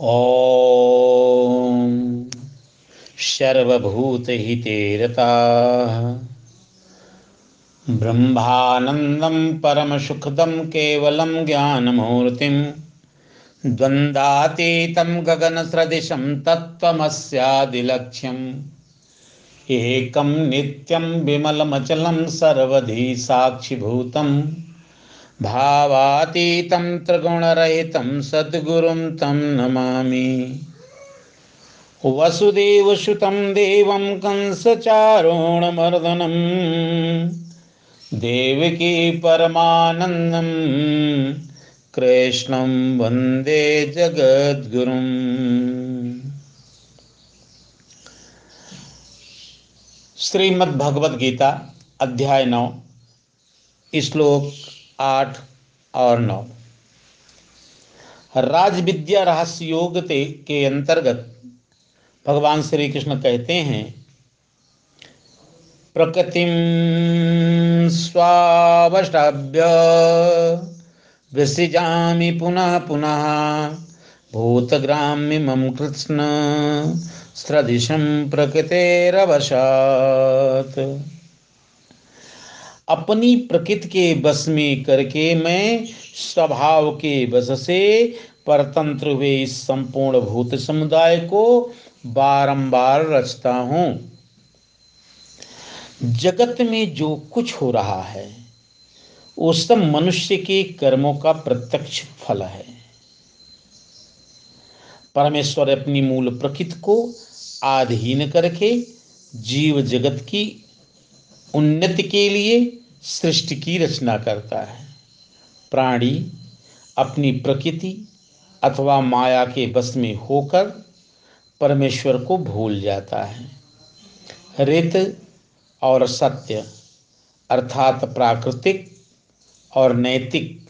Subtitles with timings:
[0.00, 2.24] ॐ
[3.18, 6.18] सर्वभूतहिते रताः
[7.94, 12.72] ब्रह्मानन्दं परमसुखदं केवलं ज्ञानमूर्तिं।
[13.66, 18.54] द्वन्द्वातीतं गगनसदृशं तत्त्वमस्यादिलक्ष्यम्।
[19.70, 24.61] एकं नित्यं विमलमचलं सर्वधी साक्षिभूतं
[25.42, 30.60] भावातीतं त्रिगुणरहितं सद्गुरुं तं नमामि।
[32.04, 36.34] वसुदेवसुतं देवं कंसचारोणमर्दनं,
[38.18, 40.48] देवकी परमानन्दं,
[41.94, 46.20] कृष्णं वंदे जगद्गुरुम्।
[50.18, 52.74] श्रीमद् भगवद गीता अध्याय नौ,
[54.02, 54.52] श्लोक
[55.02, 55.38] आठ
[55.94, 56.46] और नौ।
[58.36, 61.42] राज विद्या रहस्य योग के अंतर्गत
[62.26, 64.04] भगवान श्री कृष्ण कहते हैं
[65.94, 66.48] प्रकृतिम
[67.88, 69.62] स्वावष्टाभ्य,
[71.32, 73.76] विसृजामि पुनः पुनः,
[74.32, 76.18] भूतग्राम्य मम कृष्ण
[77.34, 80.74] सदृशम प्रकृतेरवशात।
[82.92, 88.14] अपनी प्रकृति के बस में करके मैं स्वभाव के बस से
[88.46, 91.72] परतंत्र हुए इस संपूर्ण भूत समुदाय को
[92.06, 94.12] बारंबार रचता हूँ।
[96.04, 98.36] जगत में जो कुछ हो रहा है,
[99.38, 102.64] वो सब मनुष्य के कर्मों का प्रत्यक्ष फल है।
[105.14, 107.14] परमेश्वर अपनी मूल प्रकृति को
[107.64, 108.86] आधीन करके
[109.34, 110.64] जीव जगत की
[111.54, 114.86] उन्नति के लिए सृष्टि की रचना करता है।
[115.70, 116.32] प्राणी
[116.98, 118.08] अपनी प्रकृति
[118.62, 120.64] अथवा माया के बस में होकर
[121.60, 123.50] परमेश्वर को भूल जाता है।
[124.60, 125.22] रित
[125.82, 126.66] और सत्य
[127.50, 128.96] अर्थात प्राकृतिक
[129.76, 130.66] और नैतिक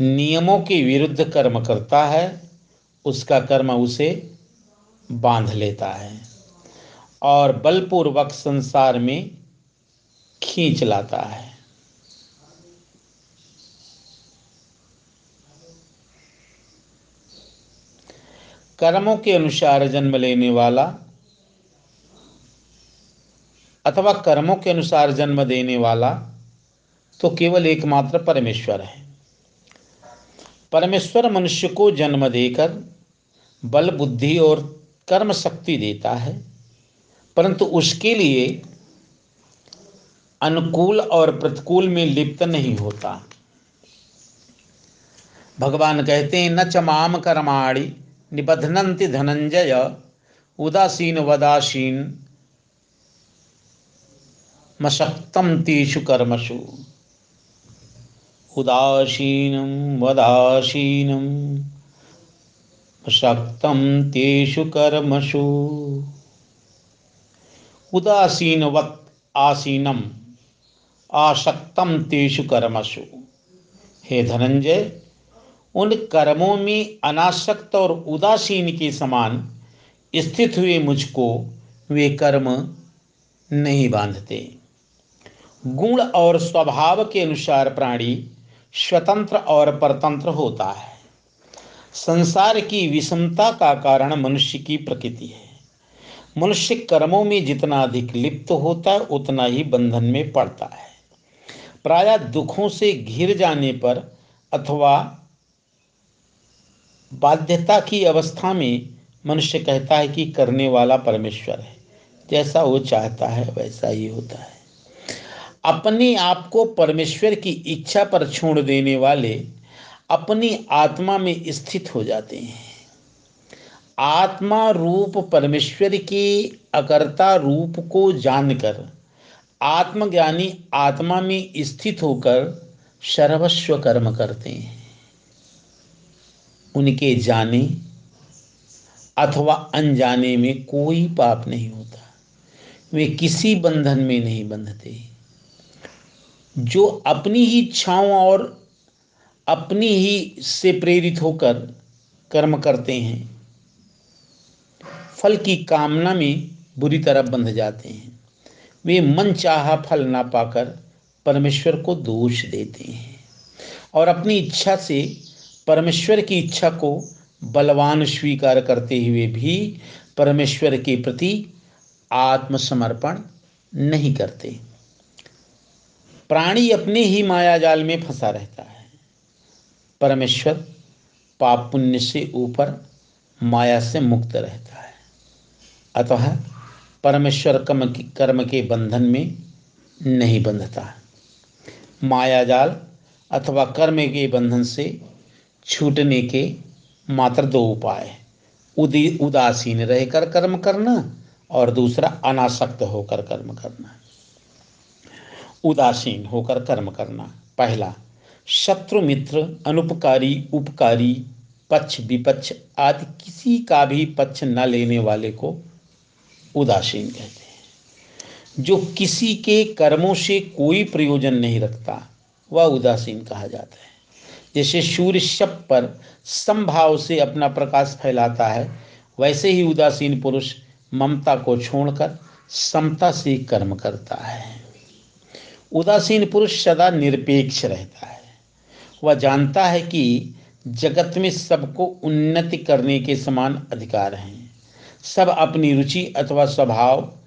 [0.00, 2.50] नियमों के विरुद्ध कर्म करता है,
[3.04, 4.34] उसका कर्म उसे
[5.12, 6.20] बाँध लेता है
[7.22, 9.30] और बलपूर्वक संसार में
[10.42, 11.49] खींच लाता है।
[18.80, 20.84] कर्मों के अनुसार जन्म लेने वाला
[23.84, 26.10] अथवा कर्मों के अनुसार जन्म देने वाला
[27.20, 28.98] तो केवल एकमात्र परमेश्वर है।
[30.72, 32.72] परमेश्वर मनुष्य को जन्म देकर
[33.62, 34.60] बल, बुद्धि और
[35.08, 36.32] कर्म शक्ति देता है,
[37.36, 38.62] परंतु उसके लिए
[40.40, 43.20] अनुकूल और प्रतिकूल में लिप्त नहीं होता।
[45.58, 47.92] भगवान कहते हैं, न चमाम कर्माणि
[48.32, 49.96] निबधनंति धनंजय,
[50.58, 51.96] उदासीन वदासीन
[54.80, 56.58] मशक्तम तेषु कर्मसु
[58.56, 61.26] उदासीनं वदासीनं
[63.04, 63.80] शक्तं
[64.10, 65.42] तेषु कर्मसु
[67.92, 68.98] उदासीनवत्
[69.36, 70.00] आसीनम
[71.12, 73.00] आसक्तम तेषु कर्मसु
[74.04, 74.80] हे धनंजय
[75.74, 79.60] उन कर्मों में अनासक्त और उदासीन के समान
[80.16, 81.44] स्थित हुए मुझको
[81.90, 82.74] वे कर्म
[83.52, 84.54] नहीं बांधते।
[85.66, 88.30] गुण और स्वभाव के अनुसार प्राणी
[88.74, 90.90] स्वतंत्र और परतंत्र होता है।
[91.92, 95.50] संसार की विषमता का कारण मनुष्य की प्रकृति है।
[96.38, 100.90] मनुष्य कर्मों में जितना अधिक लिप्त होता है, उतना ही बंधन में पड़ता है।
[101.84, 104.16] प्राय दुखों से घिर जाने पर
[104.52, 105.16] अथवा
[107.14, 108.88] बाध्यता की अवस्था में
[109.26, 111.76] मनुष्य कहता है कि करने वाला परमेश्वर है।
[112.30, 114.60] जैसा वो चाहता है, वैसा ही होता है।
[115.64, 119.44] अपने आप को परमेश्वर की इच्छा पर छोड़ देने वाले
[120.10, 122.62] अपनी आत्मा में स्थित हो जाते हैं।
[123.98, 128.92] आत्मा रूप परमेश्वर के अकर्ता रूप को जानकर,
[129.62, 132.70] आत्मज्ञानी आत्मा में स्थित होकर
[133.02, 134.79] सर्वस्व कर्म करते हैं।
[136.74, 137.76] उनके जाने
[139.18, 142.14] अथवा अनजाने में कोई पाप नहीं होता।
[142.92, 145.00] वे किसी बंधन में नहीं बंधते।
[146.58, 148.66] जो अपनी ही इच्छाओं और
[149.48, 151.54] अपनी ही से प्रेरित होकर
[152.30, 153.42] कर्म करते हैं,
[155.16, 158.20] फल की कामना में बुरी तरह बंध जाते हैं।
[158.84, 160.78] वे मन चाहा फल ना पाकर
[161.26, 163.24] परमेश्वर को दोष देते हैं
[163.94, 165.22] और अपनी इच्छा से
[165.70, 167.04] परमेश्वर की इच्छा को
[167.44, 169.78] बलवान स्वीकार करते हुए भी
[170.16, 171.46] परमेश्वर के प्रति
[172.12, 173.18] आत्मसमर्पण
[173.74, 174.60] नहीं करते।
[176.28, 178.86] प्राणी अपने ही माया जाल में फंसा रहता है।
[180.00, 180.54] परमेश्वर
[181.40, 182.86] पाप पुण्य से ऊपर
[183.42, 184.94] माया से मुक्त रहता है।
[185.94, 186.36] अतः
[187.04, 189.34] परमेश्वर कर्म की कर्म के बंधन में
[190.06, 190.94] नहीं बंधता।
[192.04, 192.80] माया जाल
[193.30, 195.00] अथवा कर्म के बंधन से
[195.66, 196.54] छूटने के
[197.10, 198.16] मात्र दो उपाय
[198.76, 201.14] उदी उदासीन रहकर कर्म करना
[201.50, 203.96] और दूसरा, अनासक्त होकर कर्म करना।
[205.64, 207.94] उदासीन होकर कर्म करना। पहला,
[208.46, 211.24] शत्रु, मित्र, अनुपकारी, उपकारी,
[211.70, 215.56] पक्ष, विपक्ष आदि किसी का भी पक्ष न लेने वाले को
[216.54, 217.50] उदासीन कहते हैं।
[218.60, 222.10] जो किसी के कर्मों से कोई प्रयोजन नहीं रखता,
[222.52, 223.89] वह उदासीन कहा जाता है।
[224.54, 228.70] जैसे सूर्य शब पर संभाव से अपना प्रकाश फैलाता है,
[229.20, 230.54] वैसे ही उदासीन पुरुष
[230.94, 232.18] ममता को छोड़कर
[232.48, 234.62] समता से कर्म करता है।
[235.72, 238.20] उदासीन पुरुष सदा निरपेक्ष रहता है।
[239.04, 240.34] वह जानता है कि
[240.68, 244.50] जगत में सबको उन्नति करने के समान अधिकार हैं।
[245.02, 247.18] सब अपनी रुचि अथवा स्वभाव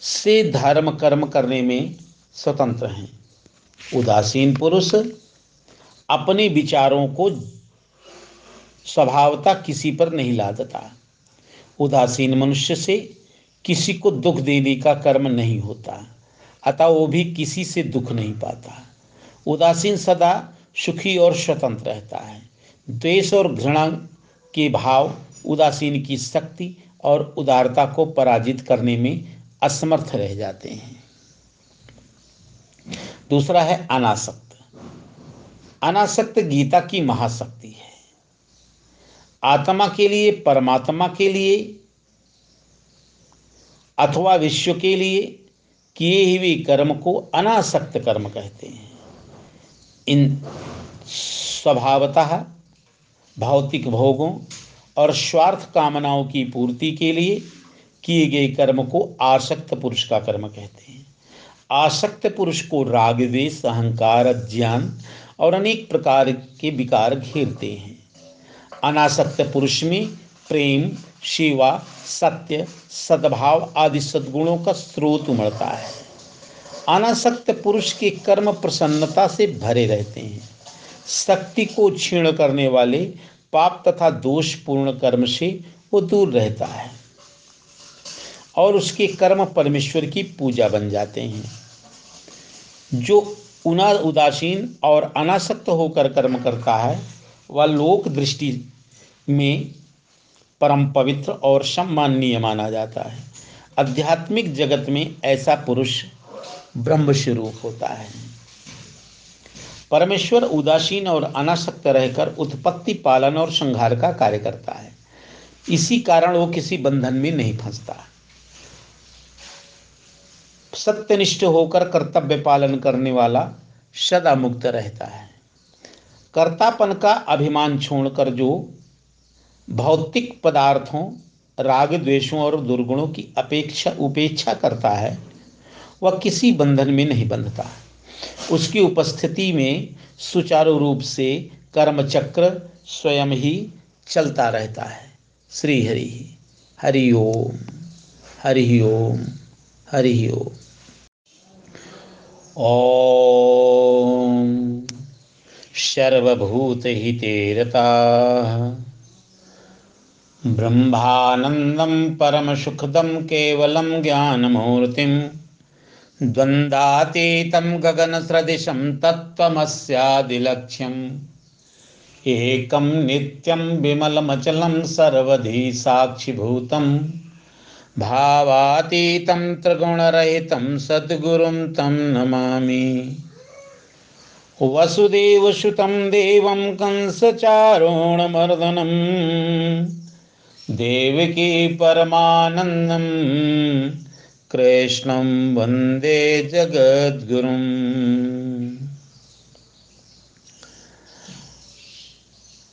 [0.00, 1.94] से धर्म कर्म करने में
[2.34, 3.18] स्वतंत्र हैं।
[3.96, 4.94] उदासीन पुरुष
[6.08, 7.30] अपने विचारों को
[8.86, 10.92] स्वभावता किसी पर नहीं लादता।
[11.78, 12.96] उदासीन मनुष्य से
[13.64, 16.06] किसी को दुख देने का कर्म नहीं होता,
[16.62, 18.82] अतः वो भी किसी से दुख नहीं पाता।
[19.46, 20.32] उदासीन सदा
[20.76, 22.42] सुखी और स्वतंत्र रहता है।
[22.90, 23.86] द्वेष और घृणा
[24.54, 25.14] के भाव
[25.46, 31.04] उदासीन की शक्ति और उदारता को पराजित करने में असमर्थ रह जाते हैं।
[33.30, 34.47] दूसरा है अनासक्त।
[35.82, 37.88] अनासक्त गीता की महाशक्ति है।
[39.44, 41.80] आत्मा के लिए, परमात्मा के लिए,
[43.98, 45.22] अथवा विश्व के लिए
[45.96, 48.90] किए हुए कर्म को अनासक्त कर्म कहते हैं।
[50.08, 50.42] इन
[51.06, 52.44] स्वभावतः,
[53.38, 54.38] भौतिक भोगों
[54.96, 57.42] और स्वार्थ कामनाओं की पूर्ति के लिए
[58.04, 61.06] किए गए कर्म को आसक्त पुरुष का कर्म कहते हैं।
[61.70, 64.98] आसक्त पुरुष को राग, द्वेष, अहंकार, ज्ञान
[65.38, 67.98] और अनेक प्रकार के विकार घेरते हैं।
[68.84, 70.06] अनासक्त पुरुष में
[70.48, 70.90] प्रेम,
[71.24, 75.90] सेवा, सत्य, सद्भाव आदि सद्गुणों का स्रोत उमड़ता है।
[76.88, 80.48] अनासक्त पुरुष के कर्म प्रसन्नता से भरे रहते हैं।
[81.08, 83.12] शक्ति को क्षीण करने वाले
[83.52, 85.60] पाप तथा दोषपूर्ण कर्म से
[85.92, 86.90] वो दूर रहता है
[88.56, 91.50] और उसके कर्म परमेश्वर की पूजा बन जाते हैं।
[92.94, 97.02] जो उना उदासीन और अनासक्त होकर कर्म करता है,
[97.50, 98.72] वह लोक दृष्टि
[99.28, 99.72] में
[100.60, 103.18] परम पवित्र और सम्माननीय माना जाता है।
[103.78, 106.04] आध्यात्मिक जगत में ऐसा पुरुष
[106.76, 108.08] ब्रह्म स्वरूप होता है।
[109.90, 114.92] परमेश्वर उदासीन और अनासक्त रहकर उत्पत्ति, पालन और संहार का कार्य करता है।
[115.70, 117.96] इसी कारण वो किसी बंधन में नहीं फंसता।
[120.78, 123.52] सत्यनिष्ठ होकर कर्तव्य पालन करने वाला
[123.94, 125.30] सदा मुक्त रहता है।
[126.34, 128.74] कर्तापन का अभिमान छोड़कर जो
[129.70, 131.16] भौतिक पदार्थों,
[131.60, 135.18] राग द्वेषों और दुर्गुणों की अपेक्षा, उपेक्षा करता है,
[136.02, 137.66] वह किसी बंधन में नहीं बंधता।
[138.52, 143.68] उसकी उपस्थिति में सुचारू रूप से कर्मचक्र स्वयं ही
[144.06, 145.12] चलता रहता है।
[145.50, 146.38] श्री हरि
[146.82, 147.58] हरि ओम
[148.42, 149.18] हरि ओम
[149.92, 150.67] हरि ओम।
[152.60, 154.38] ॐ
[155.74, 158.54] सर्वभूतहिते रताः
[160.56, 165.12] ब्रह्मानन्दं परमसुखदं केवलं ज्ञानमूर्तिं
[166.22, 170.98] द्वन्द्वातीतं गगनसदृशं तत्त्वमस्यादिलक्ष्यम्
[172.26, 176.90] एकं नित्यं विमलमचलं सर्वधी साक्षिभूतम्
[177.98, 183.16] भावातीतं त्रिगुणरहितं सद्गुरुं तं नमामि।
[184.62, 188.90] वसुदेवसुतं देवं कंसचारोणमर्दनं,
[190.70, 193.04] देवकी परमानन्दं,
[194.50, 198.76] कृष्णं वंदे जगद्गुरुम्।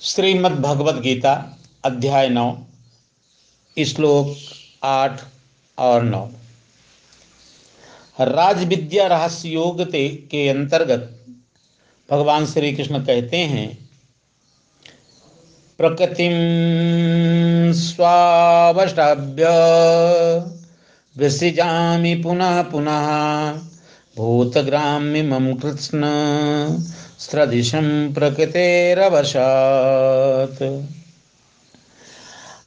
[0.01, 2.57] श्रीमद्भगवद्गीता अध्याय नौ,
[3.85, 4.37] श्लोक
[4.85, 5.21] आठ
[5.77, 6.25] और नौ।
[8.19, 11.11] राज विद्या रहस्य योग के अंतर्गत
[12.09, 13.67] भगवान श्री कृष्ण कहते हैं,
[15.79, 16.35] प्रकृतिं
[17.73, 19.45] स्वावष्टाभ्य
[21.15, 23.07] विसृजामि पुनः पुनः,
[24.17, 26.03] भूतग्राम्य मम कृत्स्न
[27.19, 29.23] सदृशं प्रकृतेरवशात्।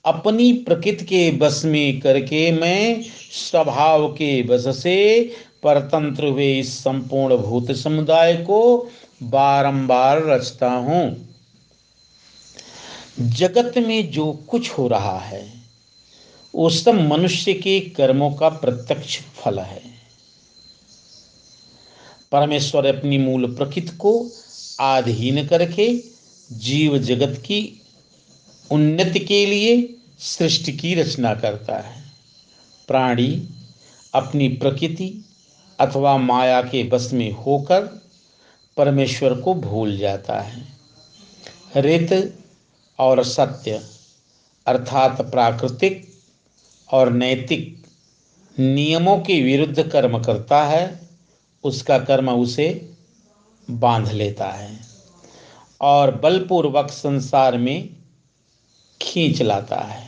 [0.09, 3.03] अपनी प्रकृति के बस में करके मैं
[3.51, 5.31] स्वभाव के बस से
[5.63, 8.91] परतंत्र हुए इस संपूर्ण भूत समुदाय को
[9.23, 11.29] बारंबार रचता हूँ।
[13.21, 15.53] जगत में जो कुछ हो रहा है,
[16.55, 19.83] वो सब मनुष्य के कर्मों का प्रत्यक्ष फल है।
[22.33, 24.31] परमेश्वर अपनी मूल प्रकृति को
[24.81, 26.03] आधीन करके
[26.53, 27.83] जीव जगत की
[28.71, 32.03] उन्नति के लिए सृष्टि की रचना करता है।
[32.89, 33.49] प्राणी
[34.15, 35.25] अपनी प्रकृति
[35.81, 38.03] अथवा माया के बस में होकर
[38.77, 40.69] परमेश्वर को भूल जाता है।
[41.77, 42.39] रित
[42.99, 43.83] और सत्य
[44.67, 46.09] अर्थात प्राकृतिक
[46.93, 47.87] और नैतिक
[48.61, 51.09] नियमों के विरुद्ध कर्म करता है,
[51.65, 52.93] उसका कर्म उसे
[53.71, 54.81] बाँध लेता है
[55.81, 57.98] और बलपूर्वक संसार में
[59.01, 60.07] खींच लाता है।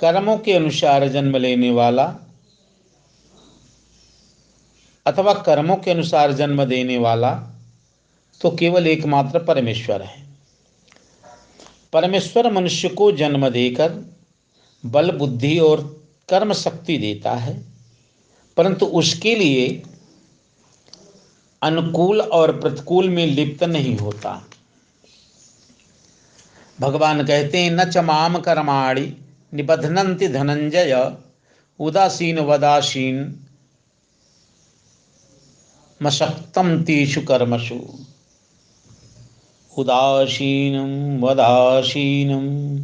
[0.00, 2.04] कर्मों के अनुसार जन्म लेने वाला
[5.06, 7.32] अथवा कर्मों के अनुसार जन्म देने वाला
[8.40, 10.18] तो केवल एकमात्र परमेश्वर है।
[11.92, 13.92] परमेश्वर मनुष्य को जन्म देकर
[14.84, 15.82] बल, बुद्धि और
[16.28, 17.54] कर्म शक्ति देता है,
[18.56, 19.82] परंतु उसके लिए
[21.62, 24.46] अनुकूल और प्रतिकूल में लिप्त नहीं होता।
[26.80, 29.16] भगवान कहते हैं, न चमाम कर्माणि
[29.54, 31.16] निबधनंति धनंजय,
[31.80, 33.46] उदासीन वदासीन
[36.02, 37.98] मशक्तम तेषु कर्मसु
[39.78, 42.78] उदासीनं वदासीनं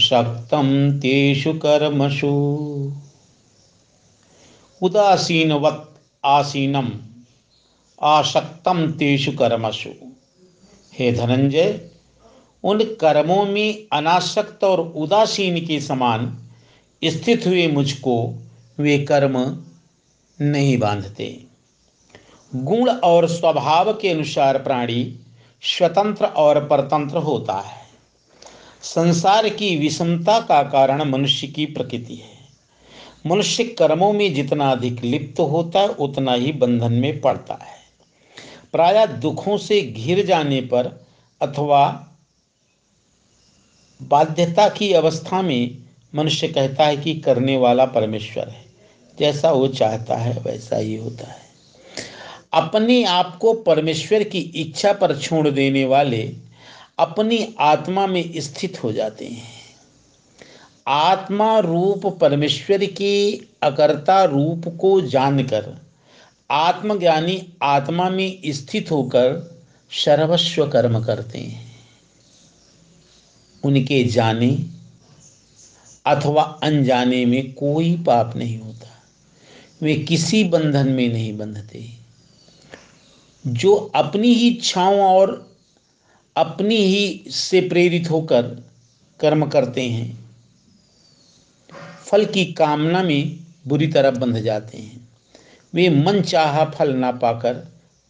[0.00, 2.28] शक्तम तेषु कर्मसु
[4.82, 7.07] उदासीनवत् आसीनम।
[8.02, 9.88] आसक्तम तेषु कर्मसु।
[10.98, 11.90] हे धनंजय,
[12.64, 16.48] उन कर्मों में अनासक्त और उदासीन के समान
[17.04, 18.34] स्थित हुए मुझको
[18.78, 19.64] वे कर्म
[20.40, 21.44] नहीं बांधते।
[22.56, 25.18] गुण और स्वभाव के अनुसार प्राणी
[25.62, 27.82] स्वतंत्र और परतंत्र होता है।
[28.82, 32.38] संसार की विषमता का कारण मनुष्य की प्रकृति है।
[33.26, 37.87] मनुष्य कर्मों में जितना अधिक लिप्त होता है, उतना ही बंधन में पड़ता है।
[38.72, 41.06] प्राय दुखों से घिर जाने पर
[41.42, 42.08] अथवा
[44.02, 45.78] बाध्यता की अवस्था में
[46.14, 48.64] मनुष्य कहता है कि करने वाला परमेश्वर है।
[49.18, 51.48] जैसा वो चाहता है, वैसा ही होता है।
[52.52, 56.32] अपने आप को परमेश्वर की इच्छा पर छोड़ देने वाले
[56.98, 59.58] अपनी आत्मा में स्थित हो जाते हैं।
[60.88, 65.87] आत्मा रूप परमेश्वर के, अकर्ता रूप को जानकर
[66.50, 69.58] आत्मज्ञानी आत्मा में स्थित होकर
[69.90, 71.72] सर्वस्व कर्म करते हैं।
[73.64, 74.66] उनके जाने
[76.06, 79.02] अथवा अनजाने में कोई पाप नहीं होता।
[79.82, 81.90] वे किसी बंधन में नहीं बंधते।
[83.46, 85.56] जो अपनी ही इच्छाओं और
[86.36, 88.42] अपनी ही से प्रेरित होकर
[89.20, 90.30] कर्म करते हैं,
[92.06, 94.97] फल की कामना में बुरी तरह बंध जाते हैं।
[95.74, 97.54] वे मन चाह फल ना पाकर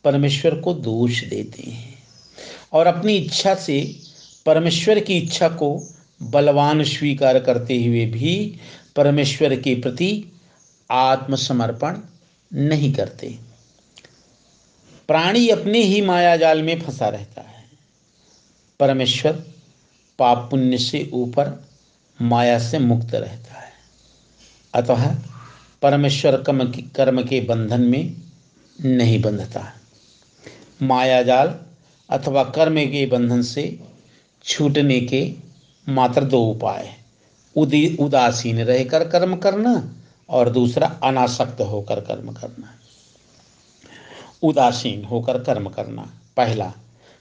[0.05, 1.99] परमेश्वर को दोष देते हैं
[2.73, 3.97] और अपनी इच्छा से
[4.47, 5.83] परमेश्वर की इच्छा को
[6.23, 8.57] बलवान स्वीकार करते हुए भी
[8.97, 10.25] परमेश्वर के प्रति
[10.91, 11.99] आत्मसमर्पण
[12.53, 13.38] नहीं करते।
[15.09, 17.65] प्राणी अपने ही माया जाल में फंसा रहता है।
[18.81, 19.33] परमेश्वर
[20.19, 21.65] पाप पुण्य से ऊपर
[22.23, 23.73] माया से मुक्त रहता है।
[24.75, 25.17] अतः
[25.83, 28.15] परमेश्वर कर्म की कर्म के बंधन में
[28.85, 29.73] नहीं बंधता।
[30.83, 31.55] माया जाल
[32.11, 33.79] अथवा कर्म के बंधन से
[34.45, 35.35] छूटने के
[35.89, 36.95] मात्र दो उपाय
[37.57, 39.95] उदी उदासीन रहकर कर्म करना
[40.29, 42.75] और दूसरा अनासक्त होकर कर्म करना।
[44.43, 46.73] उदासीन होकर कर्म करना। पहला,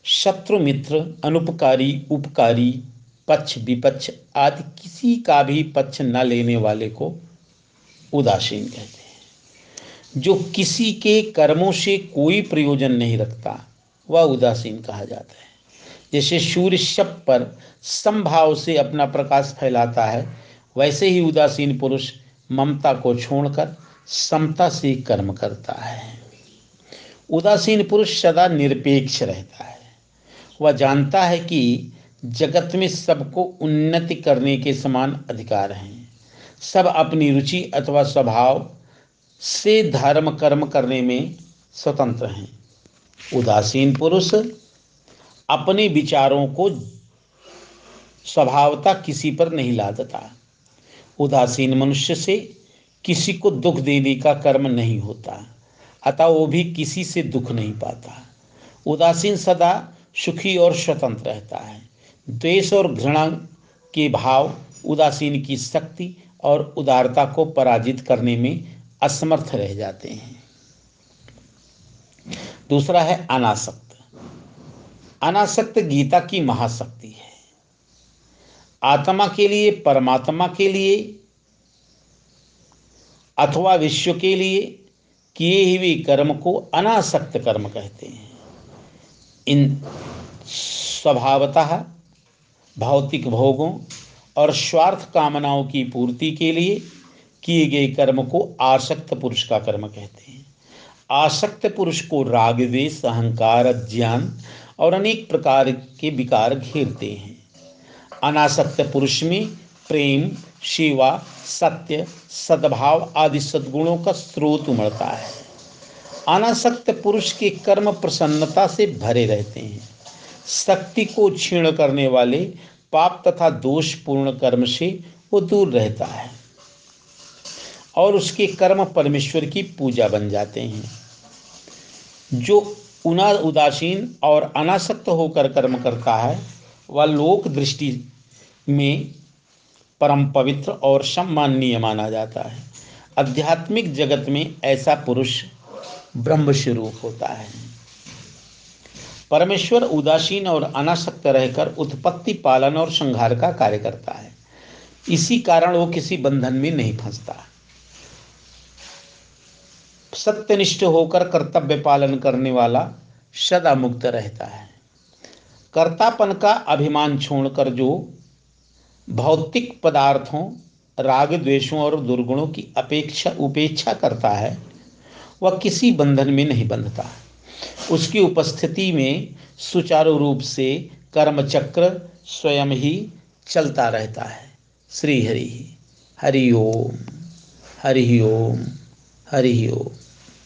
[0.04, 2.84] शत्रु मित्र, अनुपकारी, उपकारी,
[3.28, 7.16] पक्ष विपक्ष आदि किसी का भी पक्ष न लेने वाले को
[8.14, 9.08] उदासीन कहते हैं।
[10.18, 13.68] जो किसी के कर्मों से कोई प्रयोजन नहीं रखता,
[14.10, 15.48] वह उदासीन कहा जाता है।
[16.14, 20.38] जैसे सूर्य शब पर संभाव से अपना प्रकाश फैलाता है,
[20.78, 22.12] वैसे ही उदासीन पुरुष
[22.52, 26.22] ममता को छोड़कर समता से कर्म करता है।
[27.30, 29.78] उदासीन पुरुष सदा निरपेक्ष रहता है।
[30.62, 31.92] वह जानता है कि
[32.26, 35.97] जगत में सबको उन्नति करने के समान अधिकार हैं।
[36.62, 38.70] सब अपनी रुचि अथवा स्वभाव
[39.42, 41.36] से धर्म कर्म करने में
[41.74, 42.50] स्वतंत्र हैं।
[43.36, 44.34] उदासीन पुरुष
[45.50, 46.70] अपने विचारों को
[48.26, 50.22] स्वभावता किसी पर नहीं लादता।
[51.20, 52.38] उदासीन मनुष्य से
[53.06, 55.46] किसी को दुख देने का कर्म नहीं होता,
[56.04, 58.22] अतः वो भी किसी से दुख नहीं पाता।
[58.86, 59.72] उदासीन सदा
[60.16, 61.82] सुखी और स्वतंत्र रहता है।
[62.28, 63.28] द्वेष और घृणा
[63.94, 64.54] के भाव
[64.86, 66.16] उदासीन की शक्ति
[66.48, 70.44] और उदारता को पराजित करने में असमर्थ रह जाते हैं।
[72.70, 73.98] दूसरा है अनासक्त।
[75.22, 77.32] अनासक्त गीता की महाशक्ति है।
[78.84, 81.20] आत्मा के लिए, परमात्मा के लिए,
[83.38, 84.62] अथवा विश्व के लिए
[85.36, 88.32] किए हुए कर्म को अनासक्त कर्म कहते हैं।
[89.48, 89.84] इन
[90.46, 91.86] स्वभावतः,
[92.80, 93.80] भौतिक भोगों
[94.38, 96.82] और स्वार्थ कामनाओं की पूर्ति के लिए
[97.44, 100.46] किए गए कर्म को आसक्त पुरुष का कर्म कहते हैं।
[101.12, 104.40] आसक्त पुरुष को राग, द्वेष, अहंकार ज्ञान
[104.80, 107.38] और अनेक प्रकार के विकार घेरते हैं।
[108.24, 109.48] अनासक्त पुरुष में
[109.88, 110.32] प्रेम,
[110.64, 115.32] सेवा, सत्य, सद्भाव आदि सद्गुणों का स्रोत उमड़ता है।
[116.28, 119.90] अनासक्त पुरुष के कर्म प्रसन्नता से भरे रहते हैं।
[120.48, 122.54] शक्ति को क्षीण करने वाले
[122.94, 125.00] पाप तथा दोषपूर्ण कर्म से
[125.34, 126.32] वो दूर रहता है
[127.96, 130.92] और उसके कर्म परमेश्वर की पूजा बन जाते हैं।
[132.34, 136.40] जो उना उदासीन और अनासक्त होकर कर्म करता है,
[136.90, 138.14] वह लोक दृष्टि
[138.70, 139.12] में
[140.02, 142.64] परम पवित्र और सम्माननीय माना जाता है।
[143.20, 145.44] आध्यात्मिक जगत में ऐसा पुरुष
[146.18, 147.67] ब्रह्म स्वरूप होता है।
[149.32, 154.32] परमेश्वर उदासीन और अनासक्त रहकर उत्पत्ति पालन और संहार का कार्य करता है।
[155.10, 157.36] इसी कारण वो किसी बंधन में नहीं फंसता।
[160.14, 162.92] सत्यनिष्ठ होकर कर्तव्य पालन करने वाला
[163.34, 164.70] सदा मुक्त रहता है।
[165.74, 168.14] कर्तापन का अभिमान छोड़कर जो
[169.10, 170.54] भौतिक पदार्थों,
[171.00, 174.58] राग द्वेषों और दुर्गुणों की अपेक्षा, उपेक्षा करता है,
[175.42, 177.06] वह किसी बंधन में नहीं बंधता।
[177.92, 183.08] उसकी उपस्थिति में सुचारू रूप से कर्मचक्र स्वयं ही
[183.48, 184.52] चलता रहता है।
[184.92, 185.78] श्री हरि
[186.22, 186.98] हरि ओम
[187.84, 188.66] हरि ओम
[189.32, 190.07] हरि ओम।